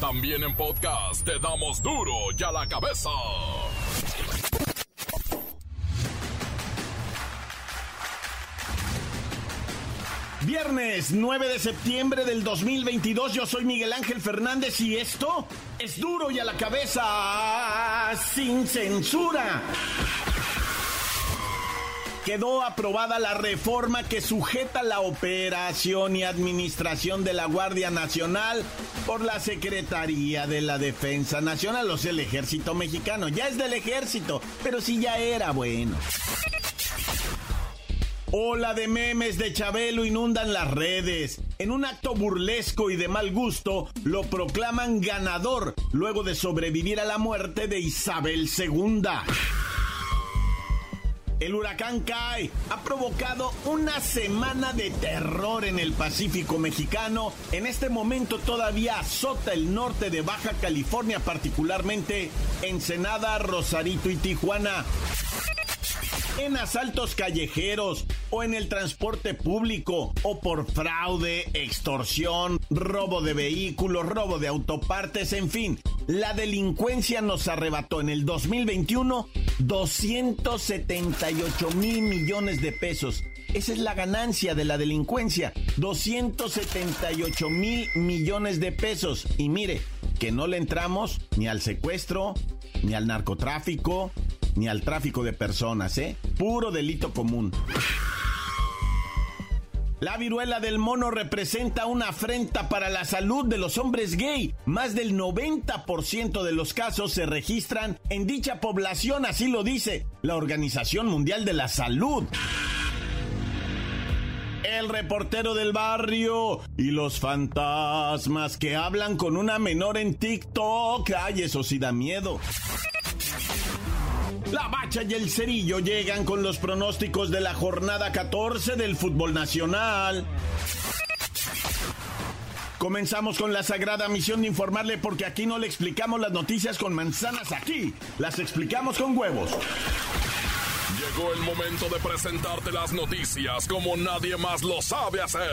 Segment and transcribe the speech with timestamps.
[0.00, 3.10] También en podcast te damos duro y a la cabeza.
[10.42, 15.48] Viernes 9 de septiembre del 2022, yo soy Miguel Ángel Fernández y esto
[15.80, 19.62] es duro y a la cabeza sin censura
[22.28, 28.62] quedó aprobada la reforma que sujeta la operación y administración de la Guardia Nacional
[29.06, 33.28] por la Secretaría de la Defensa Nacional, o sea, el ejército mexicano.
[33.28, 35.96] Ya es del ejército, pero sí ya era bueno.
[38.30, 41.40] Ola de memes de Chabelo inundan las redes.
[41.58, 47.06] En un acto burlesco y de mal gusto, lo proclaman ganador luego de sobrevivir a
[47.06, 49.00] la muerte de Isabel II.
[51.40, 57.32] El huracán Kai ha provocado una semana de terror en el Pacífico mexicano.
[57.52, 62.30] En este momento todavía azota el norte de Baja California, particularmente
[62.62, 64.84] Ensenada, Rosarito y Tijuana
[66.38, 74.06] en asaltos callejeros o en el transporte público o por fraude, extorsión, robo de vehículos,
[74.06, 75.80] robo de autopartes, en fin.
[76.06, 79.28] La delincuencia nos arrebató en el 2021
[79.58, 83.24] 278 mil millones de pesos.
[83.54, 85.52] Esa es la ganancia de la delincuencia.
[85.76, 89.26] 278 mil millones de pesos.
[89.36, 89.80] Y mire,
[90.18, 92.34] que no le entramos ni al secuestro,
[92.82, 94.12] ni al narcotráfico,
[94.56, 96.16] ni al tráfico de personas, ¿eh?
[96.36, 97.52] Puro delito común.
[100.00, 104.54] La viruela del mono representa una afrenta para la salud de los hombres gay.
[104.64, 110.36] Más del 90% de los casos se registran en dicha población, así lo dice la
[110.36, 112.24] Organización Mundial de la Salud.
[114.62, 121.10] El reportero del barrio y los fantasmas que hablan con una menor en TikTok.
[121.18, 122.38] Ay, eso sí da miedo.
[124.52, 129.34] La Bacha y el Cerillo llegan con los pronósticos de la jornada 14 del fútbol
[129.34, 130.24] nacional.
[132.78, 136.94] Comenzamos con la sagrada misión de informarle porque aquí no le explicamos las noticias con
[136.94, 139.50] manzanas, aquí las explicamos con huevos.
[140.98, 145.52] Llegó el momento de presentarte las noticias como nadie más lo sabe hacer.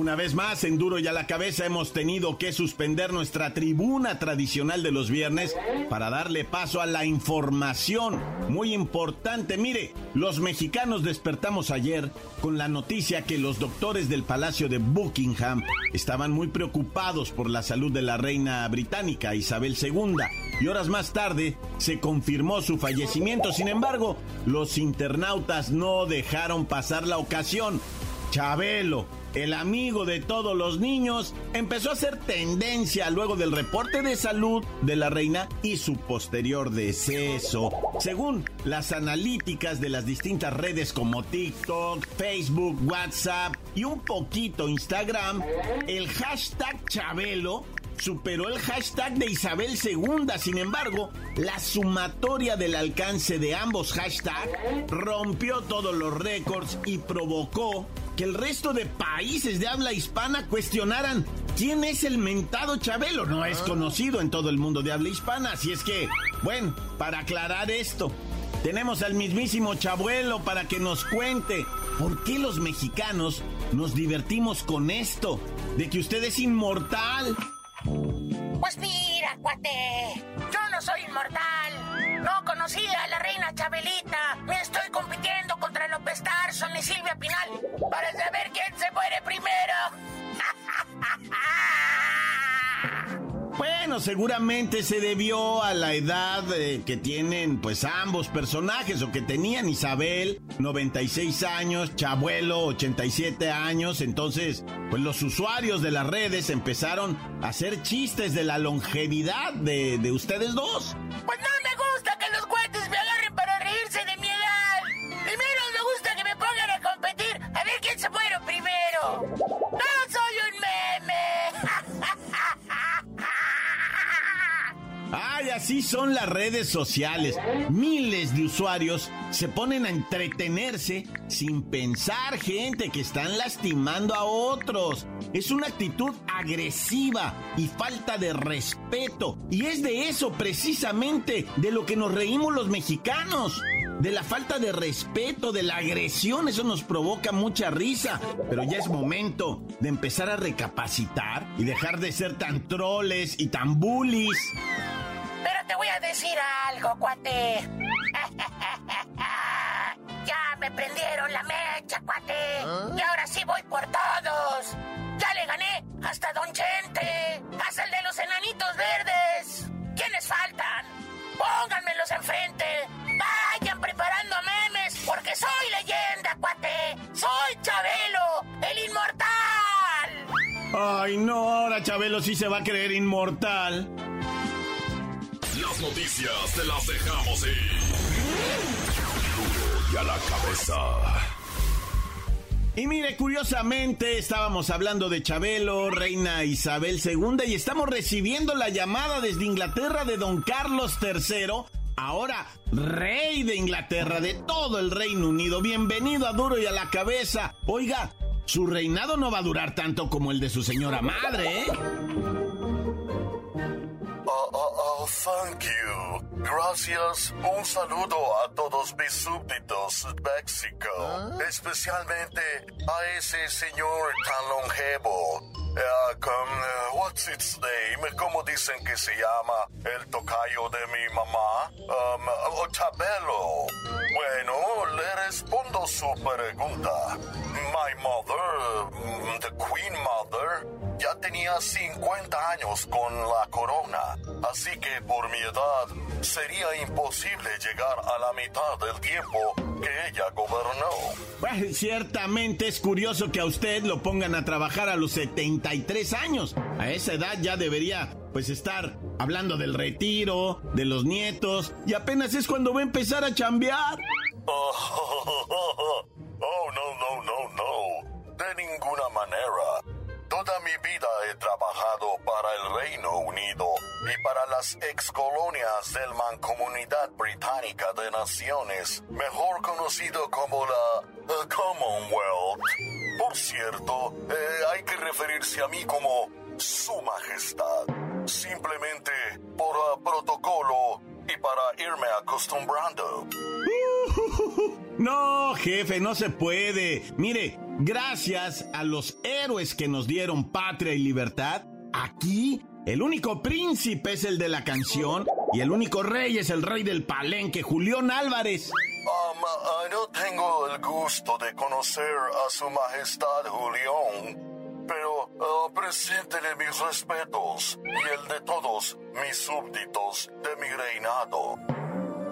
[0.00, 4.18] Una vez más, en Duro y a la cabeza hemos tenido que suspender nuestra tribuna
[4.18, 5.54] tradicional de los viernes
[5.90, 8.18] para darle paso a la información
[8.48, 9.58] muy importante.
[9.58, 15.62] Mire, los mexicanos despertamos ayer con la noticia que los doctores del Palacio de Buckingham
[15.92, 20.16] estaban muy preocupados por la salud de la reina británica Isabel II
[20.62, 23.52] y horas más tarde se confirmó su fallecimiento.
[23.52, 27.82] Sin embargo, los internautas no dejaron pasar la ocasión.
[28.30, 34.16] Chabelo, el amigo de todos los niños, empezó a hacer tendencia luego del reporte de
[34.16, 37.70] salud de la reina y su posterior deceso.
[38.00, 45.42] Según las analíticas de las distintas redes como TikTok, Facebook, WhatsApp y un poquito Instagram,
[45.86, 47.64] el hashtag Chabelo
[48.00, 50.26] superó el hashtag de Isabel II.
[50.38, 54.50] Sin embargo, la sumatoria del alcance de ambos hashtags
[54.88, 57.86] rompió todos los récords y provocó
[58.20, 61.24] que el resto de países de habla hispana cuestionaran
[61.56, 63.24] quién es el mentado Chabelo.
[63.24, 66.06] No es conocido en todo el mundo de habla hispana, así es que,
[66.42, 68.12] bueno, para aclarar esto,
[68.62, 71.64] tenemos al mismísimo Chabuelo para que nos cuente
[71.98, 73.42] por qué los mexicanos
[73.72, 75.40] nos divertimos con esto,
[75.78, 77.34] de que usted es inmortal.
[78.60, 82.22] Pues mira, cuate, yo no soy inmortal.
[82.22, 84.36] No conocí a la reina Chabelita.
[84.44, 85.56] Me estoy compitiendo
[86.10, 87.48] contra López Tarson y Silvia Pinal
[87.90, 89.74] para saber quién se muere primero.
[93.58, 99.20] Bueno, seguramente se debió a la edad eh, que tienen pues ambos personajes o que
[99.20, 107.18] tenían Isabel, 96 años, Chabuelo, 87 años, entonces pues los usuarios de las redes empezaron
[107.42, 110.96] a hacer chistes de la longevidad de, de ustedes dos.
[111.26, 111.69] Pues no
[125.70, 127.36] así son las redes sociales.
[127.68, 135.06] Miles de usuarios se ponen a entretenerse sin pensar, gente, que están lastimando a otros.
[135.32, 139.38] Es una actitud agresiva y falta de respeto.
[139.48, 143.62] Y es de eso precisamente de lo que nos reímos los mexicanos
[144.00, 148.18] de la falta de respeto, de la agresión, eso nos provoca mucha risa.
[148.48, 153.48] Pero ya es momento de empezar a recapacitar y dejar de ser tan troles y
[153.48, 154.38] tan bullies.
[155.80, 156.36] Voy a decir
[156.68, 157.56] algo, cuate.
[160.26, 162.34] ya me prendieron la mecha, cuate.
[162.94, 164.76] Y ahora sí voy por todos.
[165.16, 169.70] Ya le gané hasta Don Chente, hasta el de los enanitos verdes.
[169.96, 170.84] ¿Quiénes faltan?
[171.38, 172.66] Pónganmelos enfrente.
[173.16, 176.98] Vayan preparando memes, porque soy leyenda, cuate.
[177.14, 179.30] Soy Chabelo, el inmortal.
[180.74, 183.88] Ay, no, ahora Chabelo sí se va a creer inmortal.
[185.80, 187.80] Noticias te las dejamos ir.
[189.36, 190.74] Duro y a la cabeza.
[192.76, 199.22] Y mire, curiosamente estábamos hablando de Chabelo, reina Isabel II, y estamos recibiendo la llamada
[199.22, 201.46] desde Inglaterra de don Carlos III,
[201.96, 205.62] ahora rey de Inglaterra, de todo el Reino Unido.
[205.62, 207.54] Bienvenido a Duro y a la cabeza.
[207.66, 208.12] Oiga,
[208.44, 211.66] su reinado no va a durar tanto como el de su señora madre, ¿eh?
[215.22, 216.40] Thank you.
[216.42, 217.30] Gracias.
[217.32, 220.88] Un saludo a todos mis súbditos de México.
[221.46, 222.40] Especialmente
[222.88, 225.40] a ese señor tan longevo.
[225.70, 228.10] Uh, con, uh, what's its name?
[228.16, 231.70] ¿Cómo dicen que se llama el tocayo de mi mamá?
[231.78, 233.66] Um, oh, Chabelo.
[234.12, 237.16] Bueno, le respondo su pregunta.
[237.72, 240.66] My mother, mm, the Queen Mother,
[240.98, 244.18] ya tenía 50 años con la corona,
[244.50, 245.86] así que por mi edad
[246.20, 250.90] sería imposible llegar a la mitad del tiempo que ella gobernó.
[251.40, 256.54] Bueno, ciertamente es curioso que a usted lo pongan a trabajar a los 73 años.
[256.78, 262.34] A esa edad ya debería pues estar hablando del retiro, de los nietos, y apenas
[262.34, 263.98] es cuando va a empezar a chambear.
[266.42, 268.34] Oh, no, no, no, no.
[268.34, 269.99] De ninguna manera.
[270.30, 273.66] Toda mi vida he trabajado para el Reino Unido
[274.02, 282.62] y para las excolonias del Mancomunidad Británica de Naciones, mejor conocido como la eh, Commonwealth.
[283.18, 286.28] Por cierto, eh, hay que referirse a mí como
[286.58, 287.86] Su Majestad,
[288.24, 289.10] simplemente
[289.58, 293.26] por eh, protocolo y para irme acostumbrando.
[295.00, 297.10] No, jefe, no se puede.
[297.16, 304.12] Mire, gracias a los héroes que nos dieron patria y libertad, aquí el único príncipe
[304.12, 308.10] es el de la canción y el único rey es el rey del palenque, Julián
[308.10, 308.70] Álvarez.
[308.70, 312.04] Um, uh, no tengo el gusto de conocer
[312.46, 320.30] a su majestad Julián, pero uh, preséntele mis respetos y el de todos mis súbditos
[320.42, 321.56] de mi reinado.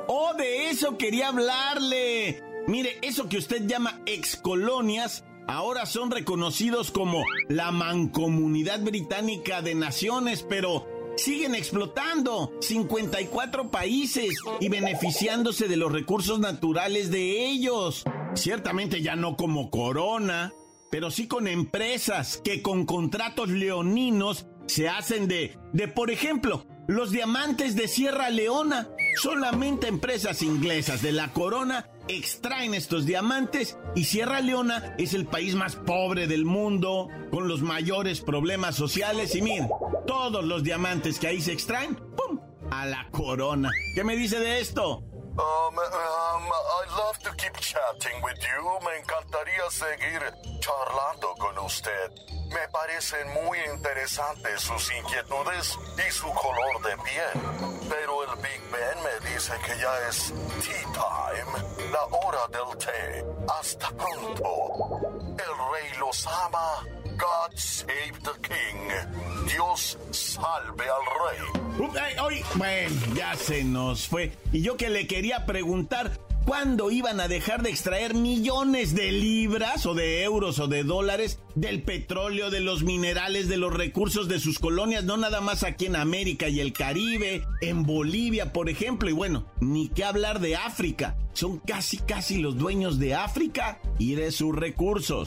[0.08, 2.42] Oh, de eso quería hablarle.
[2.66, 10.46] Mire, eso que usted llama excolonias ahora son reconocidos como la Mancomunidad Británica de Naciones,
[10.48, 10.86] pero
[11.16, 18.04] siguen explotando 54 países y beneficiándose de los recursos naturales de ellos.
[18.34, 20.52] Ciertamente ya no como Corona,
[20.90, 27.10] pero sí con empresas que con contratos leoninos se hacen de, de por ejemplo, los
[27.10, 28.88] diamantes de Sierra Leona.
[29.16, 35.54] Solamente empresas inglesas de la corona extraen estos diamantes y Sierra Leona es el país
[35.54, 39.68] más pobre del mundo, con los mayores problemas sociales y miren,
[40.06, 42.40] todos los diamantes que ahí se extraen, ¡pum!
[42.70, 43.70] a la corona.
[43.94, 45.04] ¿Qué me dice de esto?
[45.38, 48.60] Um, um, I'd love to keep chatting with you.
[48.82, 50.20] Me encantaría seguir
[50.58, 52.10] charlando con usted.
[52.50, 57.88] Me parecen muy interesantes sus inquietudes y su color de piel.
[57.88, 60.32] Pero el Big Ben me dice que ya es
[60.64, 63.24] tea time, la hora del té.
[63.48, 65.00] Hasta pronto.
[65.38, 66.97] El rey los ama.
[67.18, 69.48] God save the king.
[69.52, 71.90] Dios salve al rey.
[72.20, 74.32] Ay, bueno, ya se nos fue.
[74.52, 79.84] Y yo que le quería preguntar, ¿cuándo iban a dejar de extraer millones de libras
[79.86, 84.38] o de euros o de dólares del petróleo, de los minerales, de los recursos de
[84.38, 85.02] sus colonias?
[85.02, 89.10] No nada más aquí en América y el Caribe, en Bolivia, por ejemplo.
[89.10, 91.16] Y bueno, ni qué hablar de África.
[91.32, 95.26] Son casi, casi los dueños de África y de sus recursos.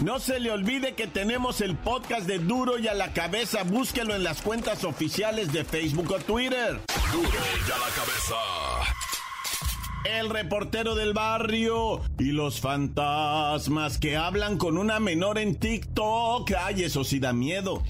[0.00, 3.64] No se le olvide que tenemos el podcast de Duro y a la cabeza.
[3.64, 6.80] Búsquelo en las cuentas oficiales de Facebook o Twitter.
[7.12, 8.36] Duro y a la cabeza.
[10.04, 16.52] El reportero del barrio y los fantasmas que hablan con una menor en TikTok.
[16.56, 17.82] Ay, eso sí da miedo.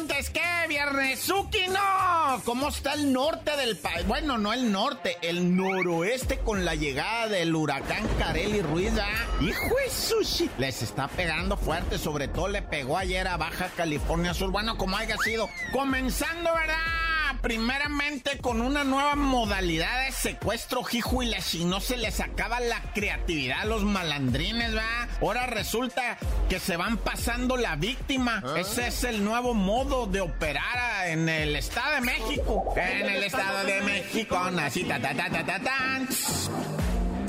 [0.00, 0.68] Montes, Montes, ¿qué?
[0.68, 2.42] Viernes, no.
[2.44, 4.06] ¿Cómo está el norte del país?
[4.06, 9.42] Bueno, no el norte, el noroeste con la llegada del huracán Kareli Ruiz, ¿ah?
[9.42, 10.50] Hijo de sushi.
[10.58, 14.50] Les está pegando fuerte, sobre todo le pegó ayer a Baja California Sur.
[14.50, 15.48] Bueno, como haya sido.
[15.72, 16.99] Comenzando, ¿verdad?
[17.40, 22.60] Primeramente con una nueva modalidad de secuestro, hijo y la si no se les acaba
[22.60, 25.08] la creatividad a los malandrines, ¿va?
[25.20, 26.18] Ahora resulta
[26.48, 28.42] que se van pasando la víctima.
[28.56, 32.74] Ese es el nuevo modo de operar en el Estado de México.
[32.76, 36.79] En el Estado de México, así, ta, ta, ta, ta, ta, ta.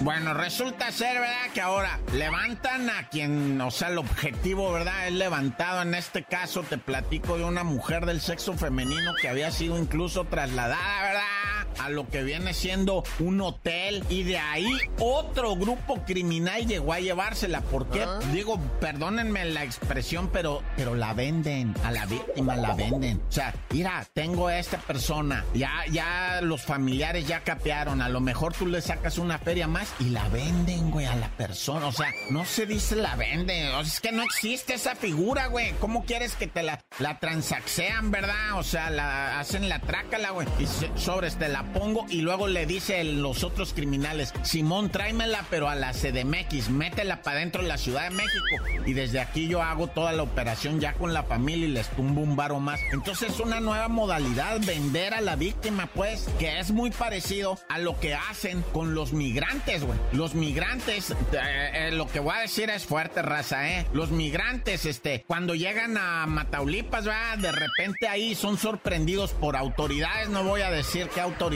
[0.04, 1.52] Bueno, resulta ser, ¿verdad?
[1.54, 5.08] Que ahora levantan a quien, o sea, el objetivo, ¿verdad?
[5.08, 5.84] Es levantado.
[5.84, 10.26] En este caso, te platico de una mujer del sexo femenino que había sido incluso
[10.26, 11.51] trasladada, ¿verdad?
[11.80, 17.00] A lo que viene siendo un hotel y de ahí otro grupo criminal llegó a
[17.00, 17.62] llevársela.
[17.62, 18.06] ¿Por qué?
[18.34, 23.22] Digo, perdónenme la expresión, pero, pero la venden, a la víctima la venden.
[23.28, 28.20] O sea, mira, tengo a esta persona, ya, ya los familiares ya capearon, a lo
[28.20, 31.88] mejor tú le sacas una feria más y la venden, güey, a la persona.
[31.88, 35.48] O sea, no se dice la venden, o sea, es que no existe esa figura,
[35.48, 35.74] güey.
[35.80, 38.58] ¿Cómo quieres que te la, la transaxean, verdad?
[38.58, 40.68] O sea, la hacen la trácala, güey, y
[41.00, 45.76] sobre este la pongo y luego le dice los otros criminales, Simón, tráemela, pero a
[45.76, 48.56] la CDMX, métela para dentro de la Ciudad de México.
[48.86, 52.22] Y desde aquí yo hago toda la operación ya con la familia y les tumbo
[52.22, 52.80] un varo más.
[52.92, 57.78] Entonces es una nueva modalidad, vender a la víctima, pues, que es muy parecido a
[57.78, 59.98] lo que hacen con los migrantes, güey.
[60.14, 61.16] Los migrantes, eh,
[61.74, 63.86] eh, lo que voy a decir es fuerte, raza, ¿eh?
[63.94, 67.02] Los migrantes, este, cuando llegan a Mataulipas.
[67.02, 71.51] De repente ahí son sorprendidos por autoridades, no voy a decir qué autoridades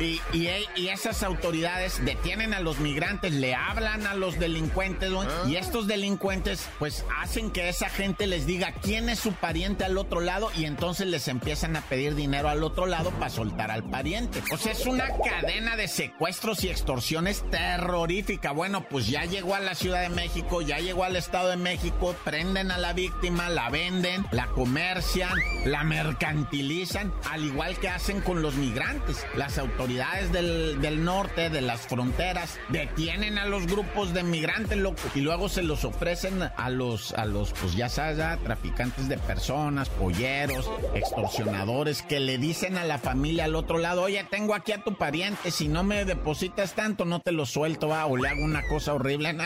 [0.00, 5.10] y, y, esas autoridades detienen a los migrantes, le hablan a los delincuentes,
[5.46, 9.98] y estos delincuentes pues hacen que esa gente les diga quién es su pariente al
[9.98, 13.84] otro lado y entonces les empiezan a pedir dinero al otro lado para soltar al
[13.84, 14.42] pariente.
[14.52, 18.52] O sea, es una cadena de secuestros y extorsiones terrorífica.
[18.52, 22.14] Bueno, pues ya llegó a la Ciudad de México, ya llegó al Estado de México,
[22.24, 28.42] prenden a la víctima, la venden, la comercian, la mercantilizan, al igual que hacen con
[28.42, 34.78] los migrantes las autoridades del, norte, de las fronteras, detienen a los grupos de migrantes,
[35.14, 39.88] y luego se los ofrecen a los, a los, pues ya sabes, traficantes de personas,
[39.88, 44.82] polleros, extorsionadores, que le dicen a la familia al otro lado, oye, tengo aquí a
[44.82, 48.66] tu pariente, si no me depositas tanto, no te lo suelto, o le hago una
[48.68, 49.36] cosa horrible,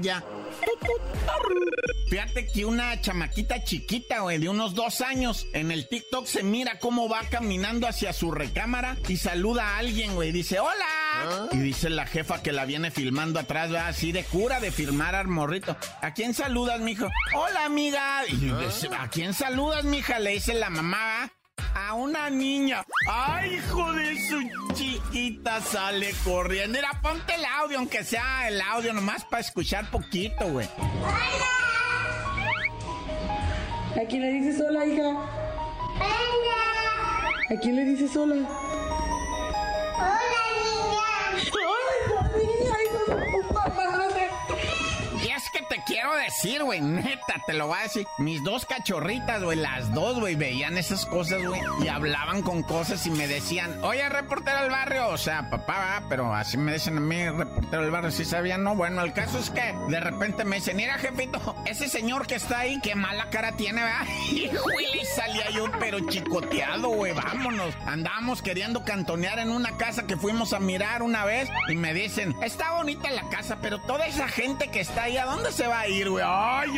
[0.00, 0.24] ya.
[2.08, 6.78] Fíjate que una chamaquita chiquita, güey, de unos dos años, en el TikTok se mira
[6.78, 10.32] cómo va caminando hacia su recámara y saluda a alguien, güey.
[10.32, 10.86] Dice, hola.
[11.20, 11.48] ¿Ah?
[11.52, 15.14] Y dice la jefa que la viene filmando atrás, va así de cura de firmar
[15.14, 15.76] al morrito.
[16.00, 17.08] ¿A quién saludas, mijo?
[17.34, 18.22] Hola, amiga.
[18.28, 19.02] Y ¿Ah?
[19.02, 20.18] ¿a quién saludas, mija?
[20.18, 21.30] Le dice la mamá,
[21.78, 22.84] a una niña.
[23.08, 25.60] ¡Ay, hijo de su chiquita!
[25.60, 26.76] Sale corriendo.
[26.76, 30.68] Mira, ponte el audio, aunque sea el audio nomás para escuchar poquito, güey.
[33.94, 35.10] ¿A quién le dices hola, hija?
[37.50, 38.34] ¿A quién le dices hola?
[38.34, 38.67] Hola,
[46.24, 48.06] decir, güey, neta, te lo voy a decir.
[48.18, 53.06] Mis dos cachorritas, güey, las dos, güey, veían esas cosas, güey, y hablaban con cosas
[53.06, 56.96] y me decían, oye, reportero del barrio, o sea, papá, va, pero así me dicen
[56.96, 60.44] a mí, reportero del barrio, si sabían, no, bueno, el caso es que de repente
[60.44, 64.06] me dicen, mira, jefito, ese señor que está ahí, qué mala cara tiene, ¿verdad?
[64.30, 67.74] Y, güey, salía yo, pero chicoteado, güey, vámonos.
[67.86, 72.36] Andábamos queriendo cantonear en una casa que fuimos a mirar una vez y me dicen,
[72.42, 75.80] está bonita la casa, pero toda esa gente que está ahí, ¿a dónde se va
[75.80, 76.70] a ir, Ay,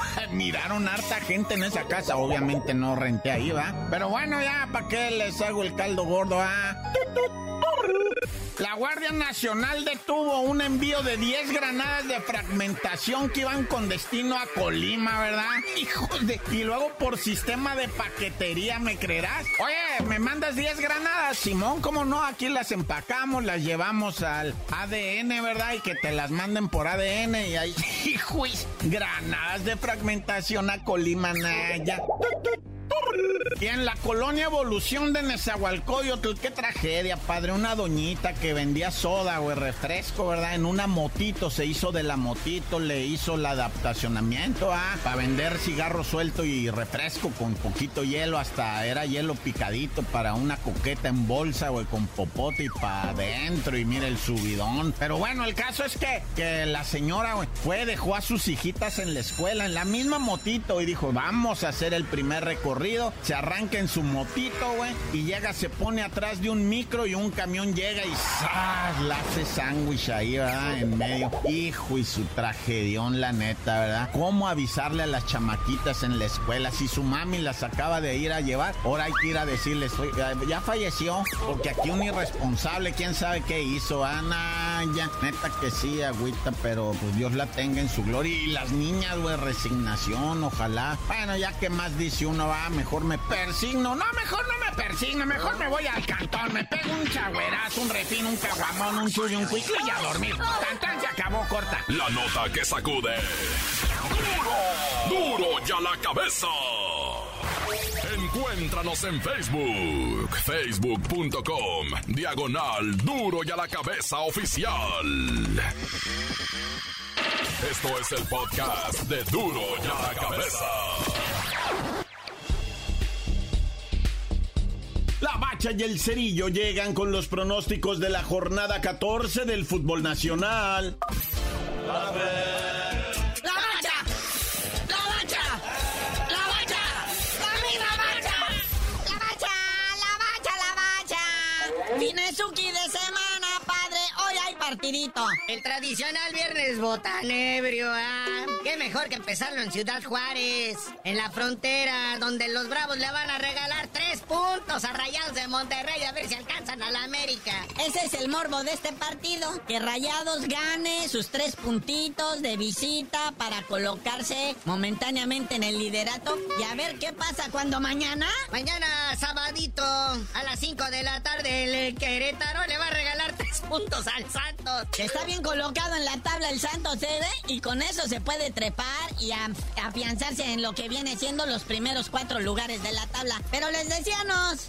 [0.32, 2.16] miraron harta gente en esa casa.
[2.16, 3.74] Obviamente no renté ahí, ¿va?
[3.90, 6.76] Pero bueno, ya, ¿para qué les hago el caldo gordo, ah?
[8.60, 14.36] La Guardia Nacional detuvo un envío de 10 granadas de fragmentación que iban con destino
[14.36, 15.46] a Colima, ¿verdad?
[15.78, 16.38] Hijos de...
[16.52, 19.46] Y luego por sistema de paquetería, ¿me creerás?
[19.60, 21.80] Oye, ¿me mandas 10 granadas, Simón?
[21.80, 22.22] ¿Cómo no?
[22.22, 25.72] Aquí las empacamos, las llevamos al ADN, ¿verdad?
[25.72, 27.74] Y que te las manden por ADN y ahí...
[28.04, 32.02] Hijos, granadas de fragmentación a Colima, Naya.
[33.60, 37.52] Y en la colonia Evolución de Nezahualcóyotl, qué tragedia, padre.
[37.52, 40.54] Una doñita que vendía soda o refresco, ¿verdad?
[40.54, 44.96] En una motito, se hizo de la motito, le hizo el adaptacionamiento, ¿ah?
[45.04, 50.56] Para vender cigarro suelto y refresco con poquito hielo, hasta era hielo picadito para una
[50.56, 53.76] coqueta en bolsa, güey, con popote y para adentro.
[53.76, 54.94] Y mira el subidón.
[54.98, 58.98] Pero bueno, el caso es que, que la señora, güey, fue, dejó a sus hijitas
[59.00, 62.79] en la escuela, en la misma motito, y dijo, vamos a hacer el primer recorrido.
[63.22, 67.14] Se arranca en su motito, güey, y llega, se pone atrás de un micro y
[67.14, 69.00] un camión llega y ¡zas!
[69.02, 70.78] la hace sándwich ahí, ¿verdad?
[70.78, 71.30] En medio.
[71.46, 74.10] Hijo y su tragedión, la neta, ¿verdad?
[74.12, 76.70] ¿Cómo avisarle a las chamaquitas en la escuela?
[76.70, 79.92] Si su mami las acaba de ir a llevar, ahora hay que ir a decirles,
[79.98, 85.70] "Oiga, ya falleció, porque aquí un irresponsable, quién sabe qué hizo, Ana, ya, neta que
[85.70, 88.34] sí, agüita, pero pues Dios la tenga en su gloria.
[88.34, 90.98] Y las niñas, güey, resignación, ojalá.
[91.06, 93.94] Bueno, ya que más dice uno, va, mejor me persigno.
[93.94, 97.88] No, mejor no me persigno, mejor me voy al cantón, me pego un chagüerazo, un
[97.90, 100.36] refín, un caguamón, un chuyo, un cuicle y a dormir.
[100.80, 101.84] Tan, se acabó, corta.
[101.88, 103.16] La nota que sacude.
[105.08, 105.36] ¡Duro!
[105.38, 106.46] ¡Duro ya la cabeza!
[108.32, 114.70] Encuéntranos en Facebook, facebook.com, diagonal Duro y a la cabeza oficial.
[117.68, 120.66] Esto es el podcast de Duro y a la cabeza.
[125.20, 130.04] La Bacha y el Cerillo llegan con los pronósticos de la jornada 14 del fútbol
[130.04, 130.96] nacional.
[131.84, 132.12] ¡La
[144.80, 145.26] Partidito.
[145.46, 148.46] El tradicional viernes botanebrio, ¿ah?
[148.64, 153.28] Qué mejor que empezarlo en Ciudad Juárez, en la frontera, donde los bravos le van
[153.28, 157.52] a regalar tres puntos a Rayados de Monterrey a ver si alcanzan a la América.
[157.86, 159.50] Ese es el morbo de este partido.
[159.68, 166.38] Que Rayados gane sus tres puntitos de visita para colocarse momentáneamente en el liderato.
[166.58, 168.28] Y a ver qué pasa cuando mañana.
[168.50, 168.86] Mañana,
[169.18, 173.09] sabadito, a las 5 de la tarde, el Querétaro le va a regalar
[173.60, 174.86] puntos al Santos.
[174.98, 177.20] Está bien colocado en la tabla el Santos, ¿eh?
[177.48, 178.86] Y con eso se puede trepar
[179.18, 179.32] y
[179.82, 183.40] afianzarse en lo que viene siendo los primeros cuatro lugares de la tabla.
[183.50, 184.68] Pero les decíamos,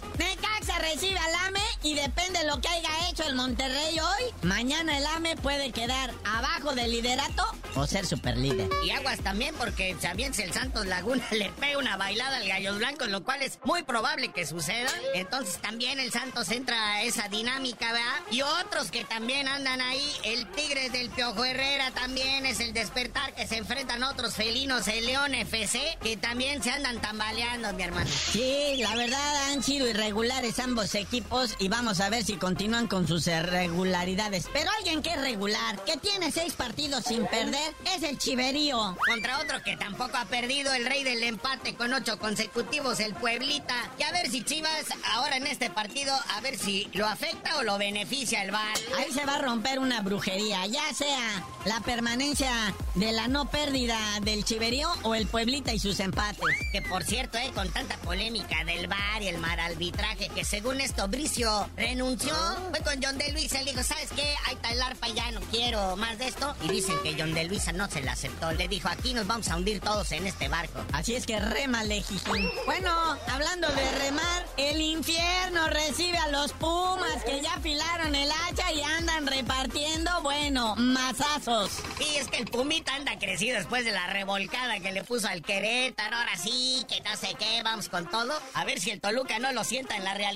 [0.62, 4.96] Necaxa recibe al AME y depende de lo que haya hecho el Monterrey hoy, mañana
[4.96, 7.44] el AME puede quedar abajo del liderato
[7.74, 8.68] o ser superlíder.
[8.84, 12.78] Y aguas también porque también si el Santos Laguna le pega una bailada al Gallos
[12.78, 14.90] Blancos, lo cual es muy probable que suceda.
[15.14, 18.20] Entonces también el Santos entra a esa dinámica, ¿verdad?
[18.30, 23.34] Y otros que también andan ahí, el Tigres del Piojo Herrera también es el despertar
[23.34, 28.10] que se enfrentan otros felinos, el León FC, que también se andan tambaleando, mi hermano.
[28.10, 33.06] Sí, la verdad han sido irregulares ambos equipos y vamos a ver si continúan con
[33.06, 34.48] sus irregularidades.
[34.52, 38.96] Pero alguien que es regular, que tiene seis partidos sin perder, es el Chiverío.
[39.06, 43.90] Contra otro que tampoco ha perdido, el rey del empate con ocho consecutivos, el Pueblita.
[43.98, 47.62] Y a ver si Chivas, ahora en este partido, a ver si lo afecta o
[47.62, 48.76] lo beneficia el VAR.
[48.98, 52.50] Ahí se va a romper una brujería, ya sea la permanencia
[52.94, 56.42] de la no pérdida del Chiverío o el Pueblita y sus empates.
[56.72, 60.80] Que por cierto, eh, con tanta polémica del VAR y el mal arbitraje, que según
[60.80, 62.34] esto Bricio renunció,
[62.70, 64.34] fue con John de Luisa, le dijo, ¿sabes qué?
[64.46, 66.54] Ahí está el arpa, ya no quiero más de esto.
[66.62, 69.48] Y dicen que John de Luisa no se la aceptó, le dijo, aquí nos vamos
[69.48, 70.84] a hundir todos en este barco.
[70.92, 72.50] Así es que rémale, Jijín.
[72.66, 72.90] Bueno,
[73.28, 78.82] hablando de remar, el infierno recibe a los Pumas que ya afilaron el hacha y
[78.82, 81.70] andan repartiendo, bueno, mazazos.
[82.00, 85.42] Y es que el Pumita anda crecido después de la revolcada que le puso al
[85.42, 86.16] Querétaro.
[86.16, 88.32] Ahora sí, que no sé qué, vamos con todo.
[88.54, 90.31] A ver si el Toluca no lo sienta en la realidad.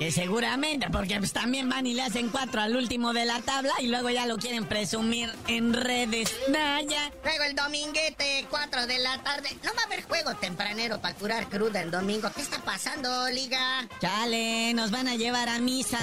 [0.00, 3.72] Que seguramente, porque pues también van y le hacen cuatro al último de la tabla
[3.78, 6.34] y luego ya lo quieren presumir en redes.
[6.48, 7.12] Naya.
[7.22, 9.50] Luego el dominguete, 4 de la tarde.
[9.62, 12.30] No va a haber juego tempranero para curar cruda el domingo.
[12.34, 13.86] ¿Qué está pasando, Liga?
[14.00, 15.98] Chale, nos van a llevar a misa.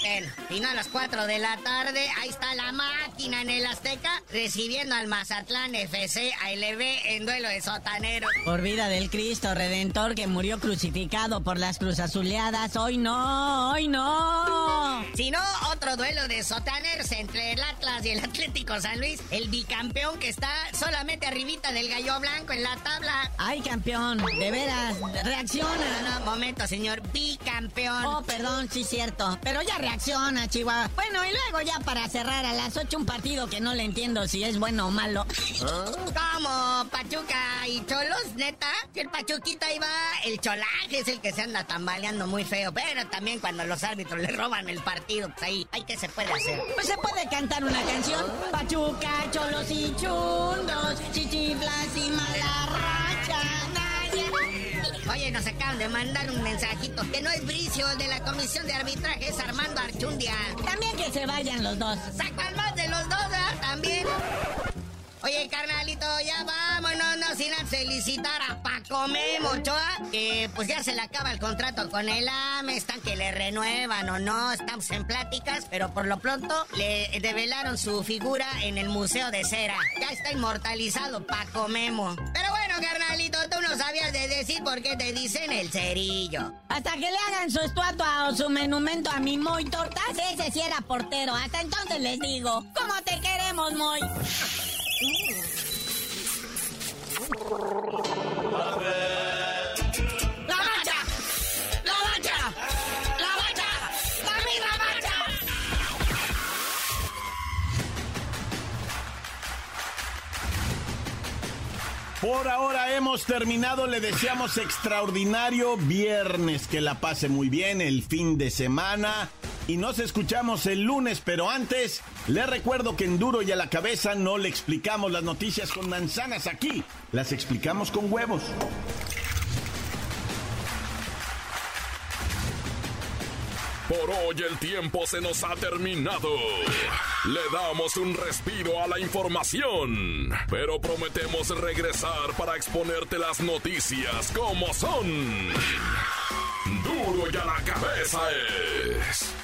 [0.00, 3.66] Bueno, y no a las 4 de la tarde, ahí está la máquina en el
[3.66, 8.28] Azteca recibiendo al Mazatlán FC ALB en duelo de sotanero.
[8.46, 12.29] Por vida del Cristo Redentor que murió crucificado por las Cruz Azulitas.
[12.76, 15.04] Hoy no, hoy no.
[15.16, 15.40] Si no,
[15.72, 19.20] otro duelo de sotaners entre el Atlas y el Atlético San Luis.
[19.32, 23.32] El bicampeón que está solamente arribita del gallo blanco en la tabla.
[23.36, 26.02] Ay, campeón, de veras, reacciona.
[26.02, 28.04] No, no, momento, señor, bicampeón.
[28.06, 29.36] Oh, perdón, sí, cierto.
[29.42, 30.88] Pero ya reacciona, Chihuahua.
[30.94, 34.28] Bueno, y luego ya para cerrar a las 8 un partido que no le entiendo
[34.28, 35.26] si es bueno o malo.
[35.58, 36.88] ¿Cómo?
[36.90, 38.68] Pachuca y Cholos, neta.
[38.94, 39.88] Si el Pachuquita ahí va,
[40.24, 42.72] el cholaje es el que se anda tambaleando muy feo.
[42.72, 46.32] Pero también cuando los árbitros le roban el partido, pues ahí, ahí que se puede
[46.32, 46.60] hacer.
[46.74, 48.24] Pues se puede cantar una canción.
[48.50, 53.60] Pachuca, cholos y chundos, chichiflas y mala racha.
[55.10, 58.74] Oye, nos acaban de mandar un mensajito que no es Bricio de la comisión de
[58.74, 60.34] arbitraje, es Armando Archundia.
[60.64, 61.98] También que se vayan los dos.
[62.16, 63.54] Sacan más de los dos, ¿ah?
[63.60, 64.06] También.
[65.22, 70.94] Oye, carnalito, ya vámonos, no sin felicitar a Paco Memo Ochoa, que pues ya se
[70.94, 75.06] le acaba el contrato con el AME, están que le renuevan o no, estamos en
[75.06, 79.76] pláticas, pero por lo pronto le develaron su figura en el Museo de Cera.
[80.00, 82.16] Ya está inmortalizado Paco Memo.
[82.32, 86.54] Pero bueno, carnalito, tú no sabías de decir por qué te dicen el cerillo.
[86.68, 90.62] Hasta que le hagan su estatua o su monumento a mi Moy Tortas, ese sí
[90.62, 91.34] era portero.
[91.34, 94.00] Hasta entonces les digo, ¿cómo te queremos, Moy?
[112.20, 118.38] Por ahora hemos terminado, le deseamos extraordinario viernes, que la pase muy bien el fin
[118.38, 119.30] de semana
[119.70, 123.70] y nos escuchamos el lunes, pero antes le recuerdo que en duro y a la
[123.70, 128.42] cabeza no le explicamos las noticias con manzanas aquí, las explicamos con huevos.
[133.88, 136.30] Por hoy el tiempo se nos ha terminado.
[137.26, 144.74] Le damos un respiro a la información, pero prometemos regresar para exponerte las noticias como
[144.74, 145.52] son.
[146.82, 149.32] Duro y a la cabeza es